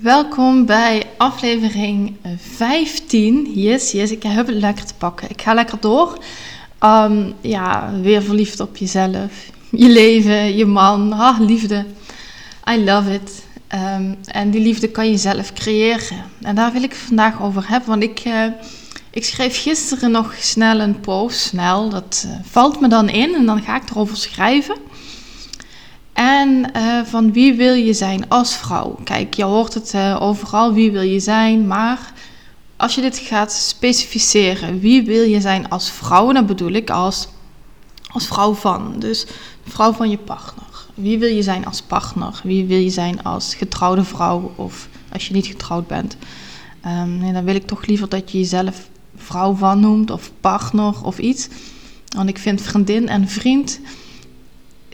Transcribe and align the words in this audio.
Welkom 0.00 0.66
bij 0.66 1.06
aflevering 1.16 2.16
15. 2.36 3.52
Yes, 3.54 3.90
yes, 3.90 4.10
ik 4.10 4.22
heb 4.22 4.46
het 4.46 4.56
lekker 4.56 4.84
te 4.84 4.94
pakken. 4.94 5.30
Ik 5.30 5.42
ga 5.42 5.54
lekker 5.54 5.80
door. 5.80 6.18
Ehm, 6.78 7.30
ja, 7.40 7.90
weer 8.00 8.22
verliefd 8.22 8.60
op 8.60 8.76
jezelf, 8.76 9.50
je 9.70 9.88
leven, 9.88 10.56
je 10.56 10.66
man. 10.66 11.12
Ah, 11.12 11.40
liefde. 11.40 11.84
I 12.70 12.84
love 12.84 13.12
it. 13.12 13.44
Ehm, 13.68 14.14
en 14.24 14.50
die 14.50 14.60
liefde 14.60 14.88
kan 14.88 15.10
je 15.10 15.16
zelf 15.16 15.52
creëren. 15.52 16.24
En 16.40 16.54
daar 16.54 16.72
wil 16.72 16.82
ik 16.82 16.90
het 16.90 17.00
vandaag 17.00 17.42
over 17.42 17.68
hebben. 17.68 17.88
Want 17.88 18.02
ik, 18.02 18.24
uh, 18.24 18.44
ik 19.10 19.24
schreef 19.24 19.62
gisteren 19.62 20.10
nog 20.10 20.34
snel 20.40 20.80
een 20.80 21.00
post. 21.00 21.38
Snel, 21.38 21.88
dat 21.88 22.24
uh, 22.26 22.32
valt 22.42 22.80
me 22.80 22.88
dan 22.88 23.08
in 23.08 23.34
en 23.34 23.46
dan 23.46 23.62
ga 23.62 23.76
ik 23.76 23.90
erover 23.90 24.16
schrijven. 24.16 24.76
En 26.22 26.70
uh, 26.76 27.04
van 27.04 27.32
wie 27.32 27.54
wil 27.54 27.74
je 27.74 27.92
zijn 27.92 28.28
als 28.28 28.56
vrouw? 28.56 28.98
Kijk, 29.04 29.34
je 29.34 29.44
hoort 29.44 29.74
het 29.74 29.92
uh, 29.94 30.18
overal, 30.20 30.72
wie 30.72 30.92
wil 30.92 31.02
je 31.02 31.20
zijn, 31.20 31.66
maar 31.66 32.12
als 32.76 32.94
je 32.94 33.00
dit 33.00 33.18
gaat 33.18 33.52
specificeren, 33.52 34.80
wie 34.80 35.02
wil 35.02 35.22
je 35.22 35.40
zijn 35.40 35.68
als 35.68 35.90
vrouw? 35.90 36.32
Dan 36.32 36.46
bedoel 36.46 36.72
ik 36.72 36.90
als, 36.90 37.28
als 38.12 38.26
vrouw 38.26 38.54
van, 38.54 38.94
dus 38.98 39.26
vrouw 39.66 39.92
van 39.92 40.10
je 40.10 40.18
partner. 40.18 40.86
Wie 40.94 41.18
wil 41.18 41.28
je 41.28 41.42
zijn 41.42 41.66
als 41.66 41.80
partner? 41.80 42.40
Wie 42.44 42.64
wil 42.64 42.78
je 42.78 42.90
zijn 42.90 43.22
als 43.22 43.54
getrouwde 43.54 44.04
vrouw 44.04 44.52
of 44.56 44.88
als 45.12 45.28
je 45.28 45.34
niet 45.34 45.46
getrouwd 45.46 45.86
bent? 45.86 46.16
Um, 46.86 47.22
en 47.22 47.32
dan 47.32 47.44
wil 47.44 47.54
ik 47.54 47.66
toch 47.66 47.86
liever 47.86 48.08
dat 48.08 48.30
je 48.30 48.38
jezelf 48.38 48.88
vrouw 49.16 49.54
van 49.54 49.80
noemt 49.80 50.10
of 50.10 50.30
partner 50.40 51.04
of 51.04 51.18
iets. 51.18 51.48
Want 52.16 52.28
ik 52.28 52.38
vind 52.38 52.60
vriendin 52.62 53.08
en 53.08 53.28
vriend 53.28 53.80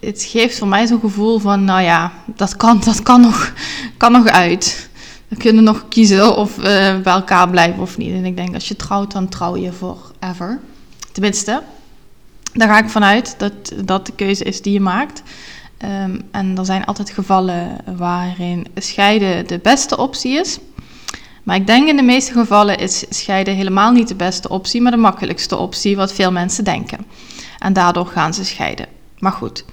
het 0.01 0.23
geeft 0.23 0.59
voor 0.59 0.69
mij 0.69 0.87
zo'n 0.87 1.01
gevoel 1.01 1.39
van, 1.39 1.65
nou 1.65 1.83
ja, 1.83 2.13
dat 2.27 2.57
kan, 2.57 2.81
dat 2.85 3.03
kan, 3.03 3.21
nog, 3.21 3.53
kan 3.97 4.13
nog 4.13 4.27
uit. 4.27 4.89
We 5.29 5.37
kunnen 5.37 5.65
nog 5.65 5.85
kiezen 5.89 6.37
of 6.37 6.57
we 6.57 7.01
bij 7.03 7.13
elkaar 7.13 7.49
blijven 7.49 7.83
of 7.83 7.97
niet. 7.97 8.13
En 8.13 8.25
ik 8.25 8.37
denk, 8.37 8.55
als 8.55 8.69
je 8.69 8.77
trouwt, 8.77 9.13
dan 9.13 9.29
trouw 9.29 9.57
je 9.57 9.73
forever. 9.73 10.61
Tenminste, 11.13 11.63
daar 12.53 12.69
ga 12.69 12.79
ik 12.79 12.89
vanuit 12.89 13.35
dat 13.39 13.53
dat 13.85 14.07
de 14.07 14.13
keuze 14.13 14.45
is 14.45 14.63
die 14.63 14.73
je 14.73 14.81
maakt. 14.81 15.23
Um, 15.85 16.23
en 16.31 16.59
er 16.59 16.65
zijn 16.65 16.85
altijd 16.85 17.11
gevallen 17.11 17.77
waarin 17.97 18.67
scheiden 18.75 19.47
de 19.47 19.59
beste 19.59 19.97
optie 19.97 20.41
is. 20.41 20.59
Maar 21.43 21.57
ik 21.57 21.67
denk 21.67 21.89
in 21.89 21.97
de 21.97 22.03
meeste 22.03 22.33
gevallen 22.33 22.79
is 22.79 23.05
scheiden 23.09 23.55
helemaal 23.55 23.93
niet 23.93 24.09
de 24.09 24.15
beste 24.15 24.49
optie, 24.49 24.83
maar 24.83 24.93
de 24.93 24.99
makkelijkste 24.99 25.57
optie, 25.57 25.97
wat 25.97 26.13
veel 26.13 26.33
mensen 26.33 26.65
denken. 26.65 27.07
En 27.59 27.73
daardoor 27.73 28.07
gaan 28.07 28.35
ze 28.35 28.45
scheiden. 28.45 28.87
Maar 29.19 29.33
goed, 29.33 29.65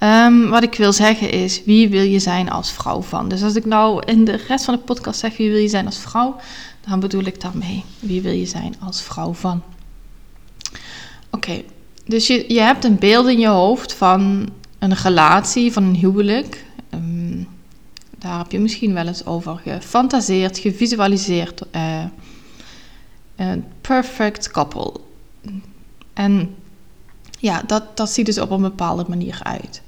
Um, 0.00 0.48
wat 0.48 0.62
ik 0.62 0.74
wil 0.74 0.92
zeggen 0.92 1.30
is, 1.30 1.64
wie 1.64 1.88
wil 1.88 2.02
je 2.02 2.18
zijn 2.18 2.50
als 2.50 2.72
vrouw 2.72 3.02
van? 3.02 3.28
Dus 3.28 3.42
als 3.42 3.54
ik 3.54 3.64
nou 3.64 4.02
in 4.04 4.24
de 4.24 4.36
rest 4.48 4.64
van 4.64 4.74
de 4.74 4.80
podcast 4.80 5.20
zeg, 5.20 5.36
wie 5.36 5.50
wil 5.50 5.60
je 5.60 5.68
zijn 5.68 5.86
als 5.86 5.98
vrouw? 5.98 6.36
Dan 6.88 7.00
bedoel 7.00 7.24
ik 7.24 7.40
daarmee, 7.40 7.84
wie 7.98 8.22
wil 8.22 8.32
je 8.32 8.46
zijn 8.46 8.74
als 8.80 9.02
vrouw 9.02 9.32
van? 9.32 9.62
Oké, 11.30 11.62
dus 12.04 12.26
je, 12.26 12.44
je 12.52 12.60
hebt 12.60 12.84
een 12.84 12.98
beeld 12.98 13.26
in 13.26 13.38
je 13.38 13.48
hoofd 13.48 13.92
van 13.92 14.48
een 14.78 14.94
relatie, 14.94 15.72
van 15.72 15.82
een 15.82 15.94
huwelijk. 15.94 16.64
Um, 16.94 17.48
daar 18.18 18.38
heb 18.38 18.52
je 18.52 18.58
misschien 18.58 18.94
wel 18.94 19.06
eens 19.06 19.26
over 19.26 19.60
gefantaseerd, 19.64 20.58
gevisualiseerd. 20.58 21.62
Uh, 21.72 22.04
een 23.36 23.64
perfect 23.80 24.50
couple. 24.50 24.92
En 26.12 26.54
ja, 27.38 27.62
dat, 27.66 27.96
dat 27.96 28.10
ziet 28.10 28.26
dus 28.26 28.38
op 28.38 28.50
een 28.50 28.62
bepaalde 28.62 29.04
manier 29.08 29.40
uit. 29.42 29.82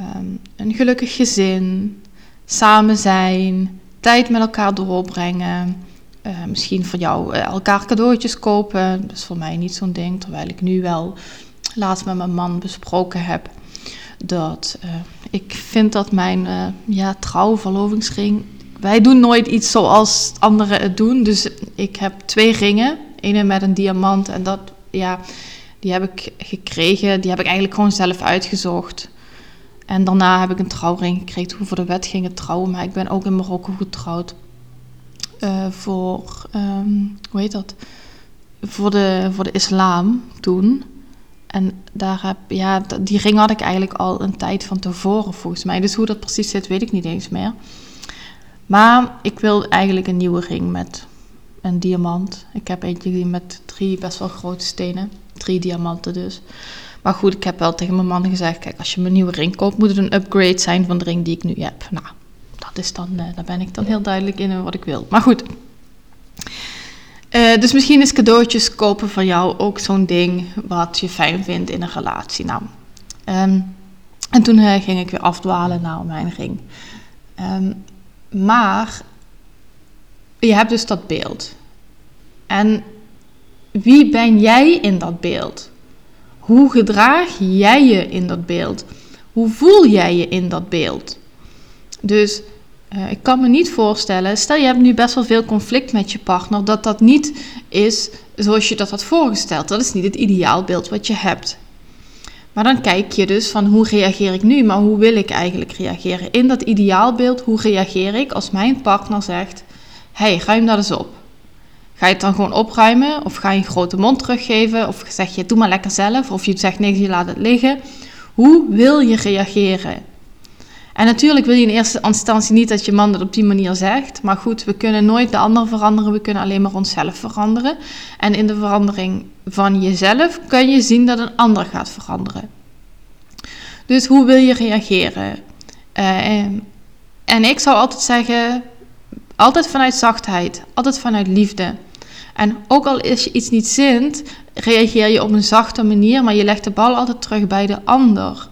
Um, 0.00 0.38
een 0.56 0.74
gelukkig 0.74 1.16
gezin, 1.16 1.96
samen 2.44 2.96
zijn, 2.96 3.80
tijd 4.00 4.30
met 4.30 4.40
elkaar 4.40 4.74
doorbrengen. 4.74 5.76
Uh, 6.22 6.44
misschien 6.44 6.84
voor 6.84 6.98
jou 6.98 7.34
uh, 7.34 7.44
elkaar 7.44 7.86
cadeautjes 7.86 8.38
kopen. 8.38 9.00
Dat 9.00 9.16
is 9.16 9.24
voor 9.24 9.38
mij 9.38 9.56
niet 9.56 9.74
zo'n 9.74 9.92
ding. 9.92 10.20
Terwijl 10.20 10.48
ik 10.48 10.60
nu 10.60 10.82
wel 10.82 11.14
laatst 11.74 12.04
met 12.04 12.16
mijn 12.16 12.34
man 12.34 12.58
besproken 12.58 13.24
heb 13.24 13.50
dat 14.24 14.78
uh, 14.84 14.90
ik 15.30 15.52
vind 15.54 15.92
dat 15.92 16.12
mijn 16.12 16.46
ja, 16.84 17.14
trouw, 17.14 17.56
verlovingsring. 17.56 18.44
Wij 18.80 19.00
doen 19.00 19.20
nooit 19.20 19.46
iets 19.46 19.70
zoals 19.70 20.32
anderen 20.38 20.80
het 20.80 20.96
doen. 20.96 21.22
Dus 21.22 21.48
ik 21.74 21.96
heb 21.96 22.12
twee 22.24 22.52
ringen. 22.52 22.98
Ene 23.20 23.42
met 23.42 23.62
een 23.62 23.74
diamant 23.74 24.28
en 24.28 24.42
dat, 24.42 24.60
ja, 24.90 25.20
die 25.78 25.92
heb 25.92 26.02
ik 26.02 26.32
gekregen. 26.38 27.20
Die 27.20 27.30
heb 27.30 27.40
ik 27.40 27.46
eigenlijk 27.46 27.74
gewoon 27.74 27.92
zelf 27.92 28.22
uitgezocht. 28.22 29.08
En 29.86 30.04
daarna 30.04 30.40
heb 30.40 30.50
ik 30.50 30.58
een 30.58 30.68
trouwring 30.68 31.18
gekregen 31.18 31.48
toen 31.48 31.58
we 31.58 31.64
voor 31.64 31.76
de 31.76 31.84
wet 31.84 32.06
gingen 32.06 32.34
trouwen. 32.34 32.70
Maar 32.70 32.84
ik 32.84 32.92
ben 32.92 33.08
ook 33.08 33.24
in 33.24 33.36
Marokko 33.36 33.72
getrouwd. 33.78 34.34
Uh, 35.40 35.70
voor, 35.70 36.46
um, 36.54 37.18
hoe 37.30 37.40
heet 37.40 37.52
dat? 37.52 37.74
Voor 38.62 38.90
de, 38.90 39.28
voor 39.32 39.44
de 39.44 39.50
islam 39.50 40.22
toen. 40.40 40.84
En 41.46 41.72
daar 41.92 42.22
heb, 42.22 42.36
ja, 42.48 42.82
die 43.00 43.18
ring 43.18 43.38
had 43.38 43.50
ik 43.50 43.60
eigenlijk 43.60 43.92
al 43.92 44.20
een 44.20 44.36
tijd 44.36 44.64
van 44.64 44.78
tevoren 44.78 45.34
volgens 45.34 45.64
mij. 45.64 45.80
Dus 45.80 45.94
hoe 45.94 46.06
dat 46.06 46.20
precies 46.20 46.50
zit, 46.50 46.66
weet 46.66 46.82
ik 46.82 46.92
niet 46.92 47.04
eens 47.04 47.28
meer. 47.28 47.54
Maar 48.66 49.18
ik 49.22 49.40
wil 49.40 49.68
eigenlijk 49.68 50.06
een 50.06 50.16
nieuwe 50.16 50.40
ring 50.40 50.70
met 50.70 51.06
een 51.60 51.78
diamant. 51.78 52.46
Ik 52.52 52.68
heb 52.68 52.82
eentje 52.82 53.26
met 53.26 53.62
drie 53.64 53.98
best 53.98 54.18
wel 54.18 54.28
grote 54.28 54.64
stenen. 54.64 55.12
Drie 55.32 55.60
diamanten 55.60 56.12
dus. 56.12 56.40
Maar 57.06 57.14
goed, 57.14 57.34
ik 57.34 57.44
heb 57.44 57.58
wel 57.58 57.74
tegen 57.74 57.94
mijn 57.94 58.06
man 58.06 58.28
gezegd: 58.28 58.58
kijk, 58.58 58.78
als 58.78 58.94
je 58.94 59.00
mijn 59.00 59.12
nieuwe 59.12 59.30
ring 59.30 59.56
koopt, 59.56 59.78
moet 59.78 59.88
het 59.88 59.96
een 59.96 60.14
upgrade 60.14 60.58
zijn 60.58 60.86
van 60.86 60.98
de 60.98 61.04
ring 61.04 61.24
die 61.24 61.36
ik 61.36 61.42
nu 61.42 61.54
heb. 61.58 61.88
Nou, 61.90 62.06
dat 62.58 62.78
is 62.78 62.92
dan, 62.92 63.08
uh, 63.12 63.24
daar 63.34 63.44
ben 63.44 63.60
ik 63.60 63.74
dan 63.74 63.84
heel 63.84 64.00
duidelijk 64.00 64.38
in 64.38 64.62
wat 64.62 64.74
ik 64.74 64.84
wil. 64.84 65.06
Maar 65.10 65.20
goed. 65.20 65.42
Uh, 67.30 67.56
dus 67.56 67.72
misschien 67.72 68.00
is 68.00 68.12
cadeautjes 68.12 68.74
kopen 68.74 69.08
van 69.08 69.26
jou 69.26 69.58
ook 69.58 69.78
zo'n 69.78 70.06
ding 70.06 70.46
wat 70.66 70.98
je 70.98 71.08
fijn 71.08 71.44
vindt 71.44 71.70
in 71.70 71.82
een 71.82 71.88
relatie. 71.88 72.44
Nou, 72.44 72.62
um, 73.24 73.74
en 74.30 74.42
toen 74.42 74.58
uh, 74.58 74.74
ging 74.74 75.00
ik 75.00 75.10
weer 75.10 75.20
afdwalen 75.20 75.80
naar 75.80 76.04
mijn 76.04 76.32
ring. 76.36 76.60
Um, 77.40 77.84
maar 78.44 79.00
je 80.38 80.54
hebt 80.54 80.70
dus 80.70 80.86
dat 80.86 81.06
beeld. 81.06 81.54
En 82.46 82.82
wie 83.70 84.10
ben 84.10 84.40
jij 84.40 84.72
in 84.72 84.98
dat 84.98 85.20
beeld? 85.20 85.70
Hoe 86.46 86.70
gedraag 86.70 87.28
jij 87.38 87.86
je 87.86 88.08
in 88.08 88.26
dat 88.26 88.46
beeld? 88.46 88.84
Hoe 89.32 89.48
voel 89.48 89.86
jij 89.86 90.16
je 90.16 90.28
in 90.28 90.48
dat 90.48 90.68
beeld? 90.68 91.18
Dus 92.00 92.42
uh, 92.96 93.10
ik 93.10 93.18
kan 93.22 93.40
me 93.40 93.48
niet 93.48 93.70
voorstellen, 93.70 94.36
stel 94.36 94.56
je 94.56 94.64
hebt 94.64 94.78
nu 94.78 94.94
best 94.94 95.14
wel 95.14 95.24
veel 95.24 95.44
conflict 95.44 95.92
met 95.92 96.12
je 96.12 96.18
partner, 96.18 96.64
dat 96.64 96.82
dat 96.82 97.00
niet 97.00 97.32
is 97.68 98.10
zoals 98.36 98.68
je 98.68 98.76
dat 98.76 98.90
had 98.90 99.04
voorgesteld. 99.04 99.68
Dat 99.68 99.80
is 99.80 99.92
niet 99.92 100.04
het 100.04 100.14
ideaalbeeld 100.14 100.88
wat 100.88 101.06
je 101.06 101.14
hebt. 101.14 101.58
Maar 102.52 102.64
dan 102.64 102.80
kijk 102.80 103.12
je 103.12 103.26
dus 103.26 103.48
van 103.48 103.66
hoe 103.66 103.88
reageer 103.88 104.32
ik 104.32 104.42
nu, 104.42 104.64
maar 104.64 104.78
hoe 104.78 104.98
wil 104.98 105.16
ik 105.16 105.30
eigenlijk 105.30 105.72
reageren? 105.72 106.32
In 106.32 106.48
dat 106.48 106.62
ideaalbeeld, 106.62 107.40
hoe 107.40 107.60
reageer 107.60 108.14
ik 108.14 108.32
als 108.32 108.50
mijn 108.50 108.80
partner 108.80 109.22
zegt: 109.22 109.64
hey, 110.12 110.40
ruim 110.46 110.66
dat 110.66 110.76
eens 110.76 110.90
op. 110.90 111.08
Ga 111.96 112.06
je 112.06 112.12
het 112.12 112.20
dan 112.20 112.34
gewoon 112.34 112.52
opruimen? 112.52 113.24
Of 113.24 113.36
ga 113.36 113.50
je 113.50 113.58
een 113.58 113.64
grote 113.64 113.96
mond 113.96 114.18
teruggeven? 114.18 114.88
Of 114.88 115.04
zeg 115.08 115.34
je, 115.34 115.46
doe 115.46 115.58
maar 115.58 115.68
lekker 115.68 115.90
zelf? 115.90 116.30
Of 116.30 116.44
je 116.44 116.58
zegt, 116.58 116.78
nee, 116.78 117.00
je 117.00 117.08
laat 117.08 117.26
het 117.26 117.38
liggen. 117.38 117.80
Hoe 118.34 118.64
wil 118.68 118.98
je 118.98 119.16
reageren? 119.16 120.02
En 120.92 121.06
natuurlijk 121.06 121.46
wil 121.46 121.54
je 121.54 121.62
in 121.62 121.68
eerste 121.68 122.00
instantie 122.02 122.54
niet 122.54 122.68
dat 122.68 122.84
je 122.84 122.92
man 122.92 123.12
dat 123.12 123.20
op 123.20 123.32
die 123.32 123.44
manier 123.44 123.74
zegt. 123.74 124.22
Maar 124.22 124.36
goed, 124.36 124.64
we 124.64 124.74
kunnen 124.74 125.04
nooit 125.04 125.30
de 125.30 125.36
ander 125.36 125.68
veranderen. 125.68 126.12
We 126.12 126.20
kunnen 126.20 126.42
alleen 126.42 126.62
maar 126.62 126.74
onszelf 126.74 127.16
veranderen. 127.16 127.76
En 128.18 128.34
in 128.34 128.46
de 128.46 128.54
verandering 128.54 129.26
van 129.46 129.82
jezelf 129.82 130.40
kun 130.48 130.70
je 130.70 130.80
zien 130.80 131.06
dat 131.06 131.18
een 131.18 131.36
ander 131.36 131.64
gaat 131.64 131.90
veranderen. 131.90 132.48
Dus 133.86 134.06
hoe 134.06 134.26
wil 134.26 134.36
je 134.36 134.54
reageren? 134.54 135.38
Uh, 135.94 136.44
en 137.24 137.44
ik 137.44 137.58
zou 137.58 137.76
altijd 137.76 138.00
zeggen, 138.00 138.62
altijd 139.36 139.66
vanuit 139.66 139.94
zachtheid, 139.94 140.62
altijd 140.74 140.98
vanuit 140.98 141.26
liefde. 141.26 141.74
En 142.36 142.56
ook 142.68 142.86
al 142.86 143.00
is 143.00 143.24
je 143.24 143.32
iets 143.32 143.50
niet 143.50 143.66
zint, 143.66 144.22
reageer 144.54 145.08
je 145.08 145.22
op 145.22 145.30
een 145.30 145.42
zachte 145.42 145.82
manier, 145.82 146.24
maar 146.24 146.34
je 146.34 146.44
legt 146.44 146.64
de 146.64 146.70
bal 146.70 146.94
altijd 146.94 147.22
terug 147.22 147.46
bij 147.46 147.66
de 147.66 147.84
ander. 147.84 148.48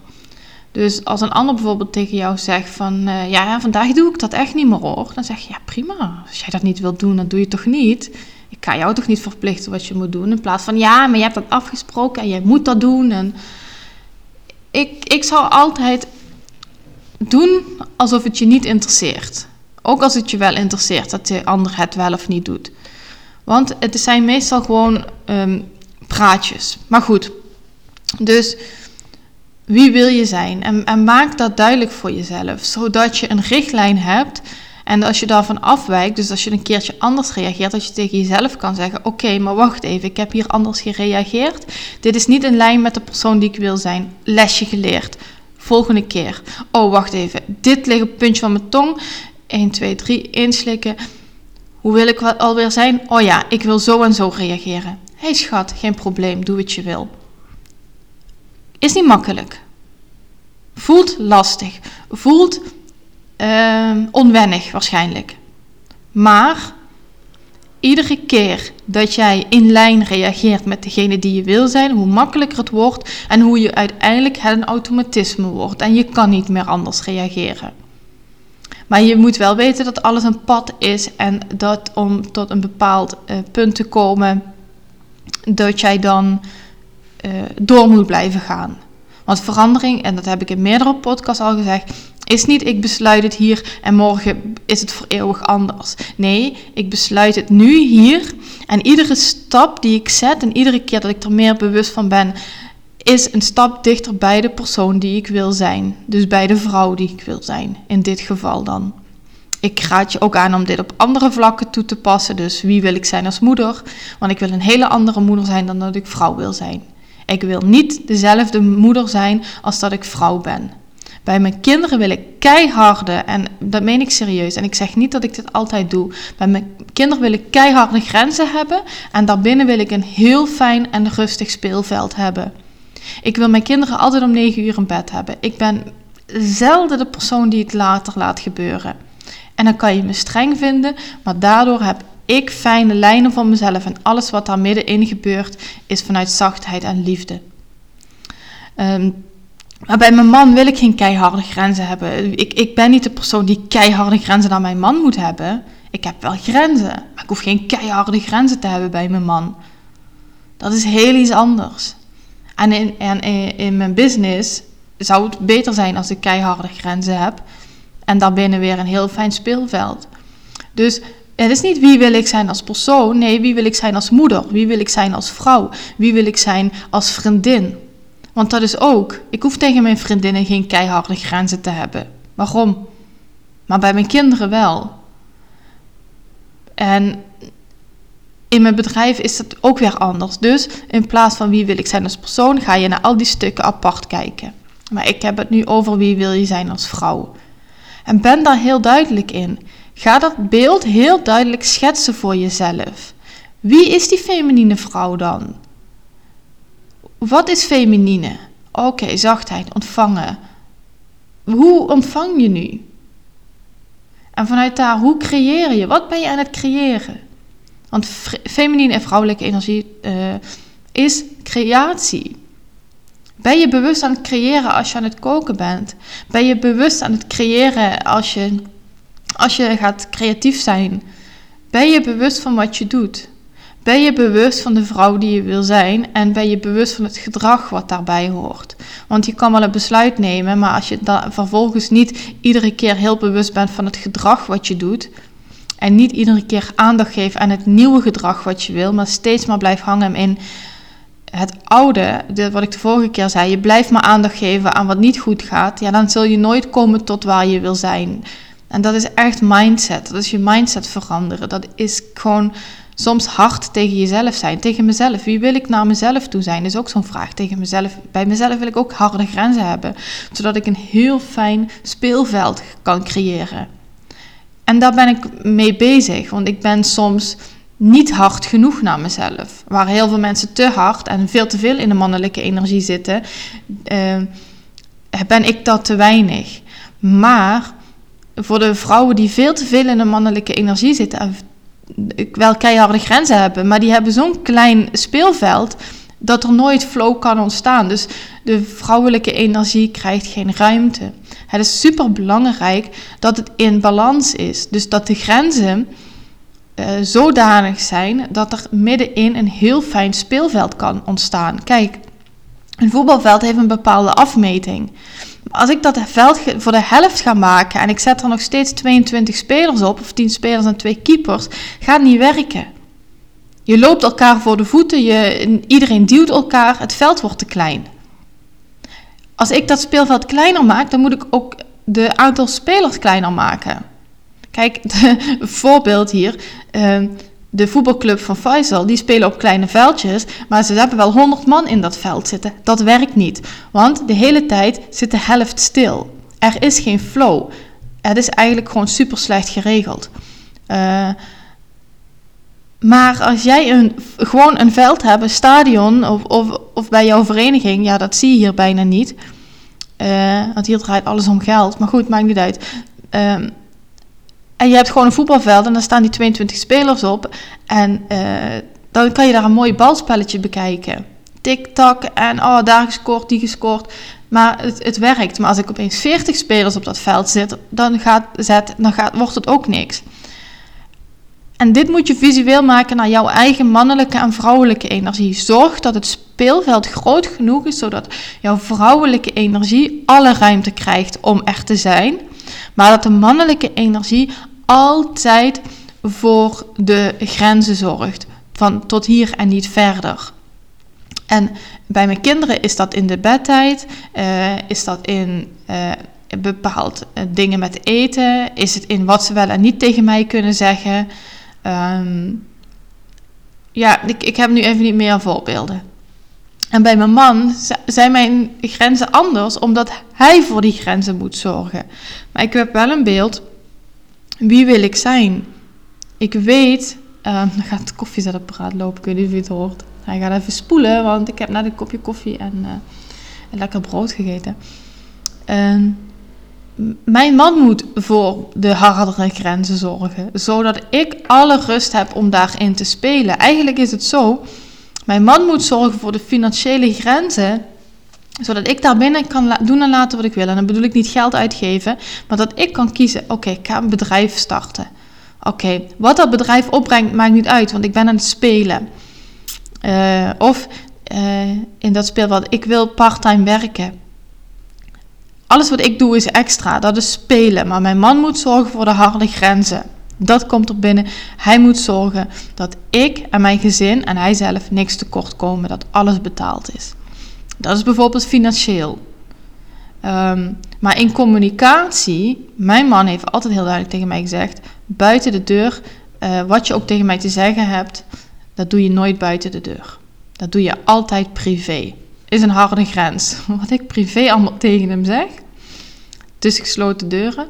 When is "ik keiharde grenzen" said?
127.33-128.51, 166.09-167.21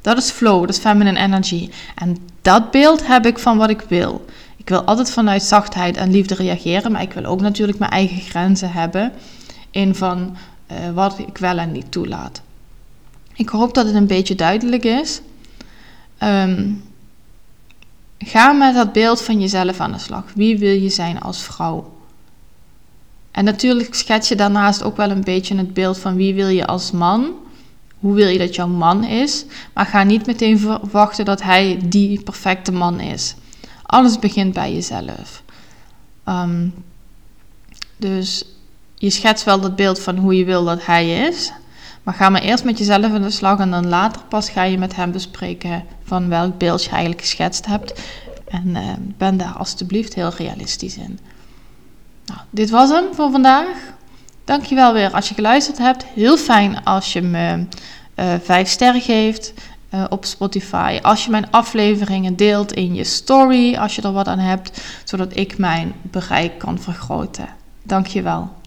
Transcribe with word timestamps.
dat 0.00 0.16
is 0.16 0.30
flow, 0.30 0.60
dat 0.60 0.70
is 0.70 0.78
feminine 0.78 1.18
energy. 1.18 1.70
En 1.94 2.16
dat 2.42 2.70
beeld 2.70 3.06
heb 3.06 3.26
ik 3.26 3.38
van 3.38 3.58
wat 3.58 3.70
ik 3.70 3.80
wil. 3.80 4.24
Ik 4.56 4.68
wil 4.68 4.82
altijd 4.82 5.10
vanuit 5.10 5.42
zachtheid 5.42 5.96
en 5.96 6.10
liefde 6.10 6.34
reageren, 6.34 6.92
maar 6.92 7.02
ik 7.02 7.12
wil 7.12 7.24
ook 7.24 7.40
natuurlijk 7.40 7.78
mijn 7.78 7.90
eigen 7.90 8.20
grenzen 8.20 8.72
hebben 8.72 9.12
in 9.70 9.94
van 9.94 10.36
uh, 10.72 10.76
wat 10.94 11.18
ik 11.18 11.38
wel 11.38 11.58
en 11.58 11.72
niet 11.72 11.92
toelaat. 11.92 12.42
Ik 13.34 13.48
hoop 13.48 13.74
dat 13.74 13.86
het 13.86 13.94
een 13.94 14.06
beetje 14.06 14.34
duidelijk 14.34 14.84
is. 14.84 15.20
Um, 16.22 16.82
ga 18.18 18.52
met 18.52 18.74
dat 18.74 18.92
beeld 18.92 19.22
van 19.22 19.40
jezelf 19.40 19.80
aan 19.80 19.92
de 19.92 19.98
slag. 19.98 20.24
Wie 20.34 20.58
wil 20.58 20.74
je 20.74 20.88
zijn 20.88 21.20
als 21.20 21.42
vrouw? 21.42 21.97
En 23.38 23.44
natuurlijk 23.44 23.94
schets 23.94 24.28
je 24.28 24.36
daarnaast 24.36 24.82
ook 24.82 24.96
wel 24.96 25.10
een 25.10 25.24
beetje 25.24 25.56
het 25.56 25.74
beeld 25.74 25.98
van 25.98 26.16
wie 26.16 26.34
wil 26.34 26.48
je 26.48 26.66
als 26.66 26.90
man. 26.90 27.32
Hoe 27.98 28.14
wil 28.14 28.28
je 28.28 28.38
dat 28.38 28.54
jouw 28.54 28.66
man 28.66 29.04
is? 29.04 29.44
Maar 29.74 29.86
ga 29.86 30.02
niet 30.02 30.26
meteen 30.26 30.58
verwachten 30.58 31.24
dat 31.24 31.42
hij 31.42 31.78
die 31.84 32.22
perfecte 32.22 32.72
man 32.72 33.00
is. 33.00 33.34
Alles 33.82 34.18
begint 34.18 34.52
bij 34.52 34.72
jezelf. 34.72 35.42
Um, 36.28 36.74
dus 37.96 38.44
je 38.94 39.10
schetst 39.10 39.44
wel 39.44 39.60
dat 39.60 39.76
beeld 39.76 40.00
van 40.00 40.16
hoe 40.16 40.36
je 40.36 40.44
wil 40.44 40.64
dat 40.64 40.86
hij 40.86 41.28
is. 41.28 41.52
Maar 42.02 42.14
ga 42.14 42.28
maar 42.28 42.42
eerst 42.42 42.64
met 42.64 42.78
jezelf 42.78 43.12
aan 43.12 43.22
de 43.22 43.30
slag 43.30 43.58
en 43.58 43.70
dan 43.70 43.88
later 43.88 44.22
pas 44.28 44.50
ga 44.50 44.62
je 44.62 44.78
met 44.78 44.96
hem 44.96 45.12
bespreken 45.12 45.84
van 46.02 46.28
welk 46.28 46.58
beeld 46.58 46.84
je 46.84 46.90
eigenlijk 46.90 47.20
geschetst 47.20 47.66
hebt. 47.66 48.00
En 48.48 48.68
uh, 48.68 48.92
ben 49.16 49.36
daar 49.36 49.54
alstublieft 49.56 50.14
heel 50.14 50.32
realistisch 50.36 50.96
in. 50.96 51.18
Nou, 52.28 52.40
dit 52.50 52.70
was 52.70 52.90
hem 52.90 53.04
voor 53.14 53.30
vandaag. 53.30 53.66
Dankjewel 54.44 54.92
weer 54.92 55.10
als 55.10 55.28
je 55.28 55.34
geluisterd 55.34 55.78
hebt. 55.78 56.04
Heel 56.04 56.36
fijn 56.36 56.84
als 56.84 57.12
je 57.12 57.22
me 57.22 57.66
uh, 58.16 58.34
vijf 58.42 58.68
sterren 58.68 59.00
geeft 59.00 59.52
uh, 59.94 60.04
op 60.08 60.24
Spotify. 60.24 60.98
Als 61.02 61.24
je 61.24 61.30
mijn 61.30 61.50
afleveringen 61.50 62.36
deelt 62.36 62.72
in 62.72 62.94
je 62.94 63.04
story, 63.04 63.76
als 63.76 63.96
je 63.96 64.02
er 64.02 64.12
wat 64.12 64.28
aan 64.28 64.38
hebt, 64.38 64.80
zodat 65.04 65.36
ik 65.36 65.58
mijn 65.58 65.94
bereik 66.02 66.58
kan 66.58 66.78
vergroten. 66.78 67.48
Dankjewel. 67.82 68.57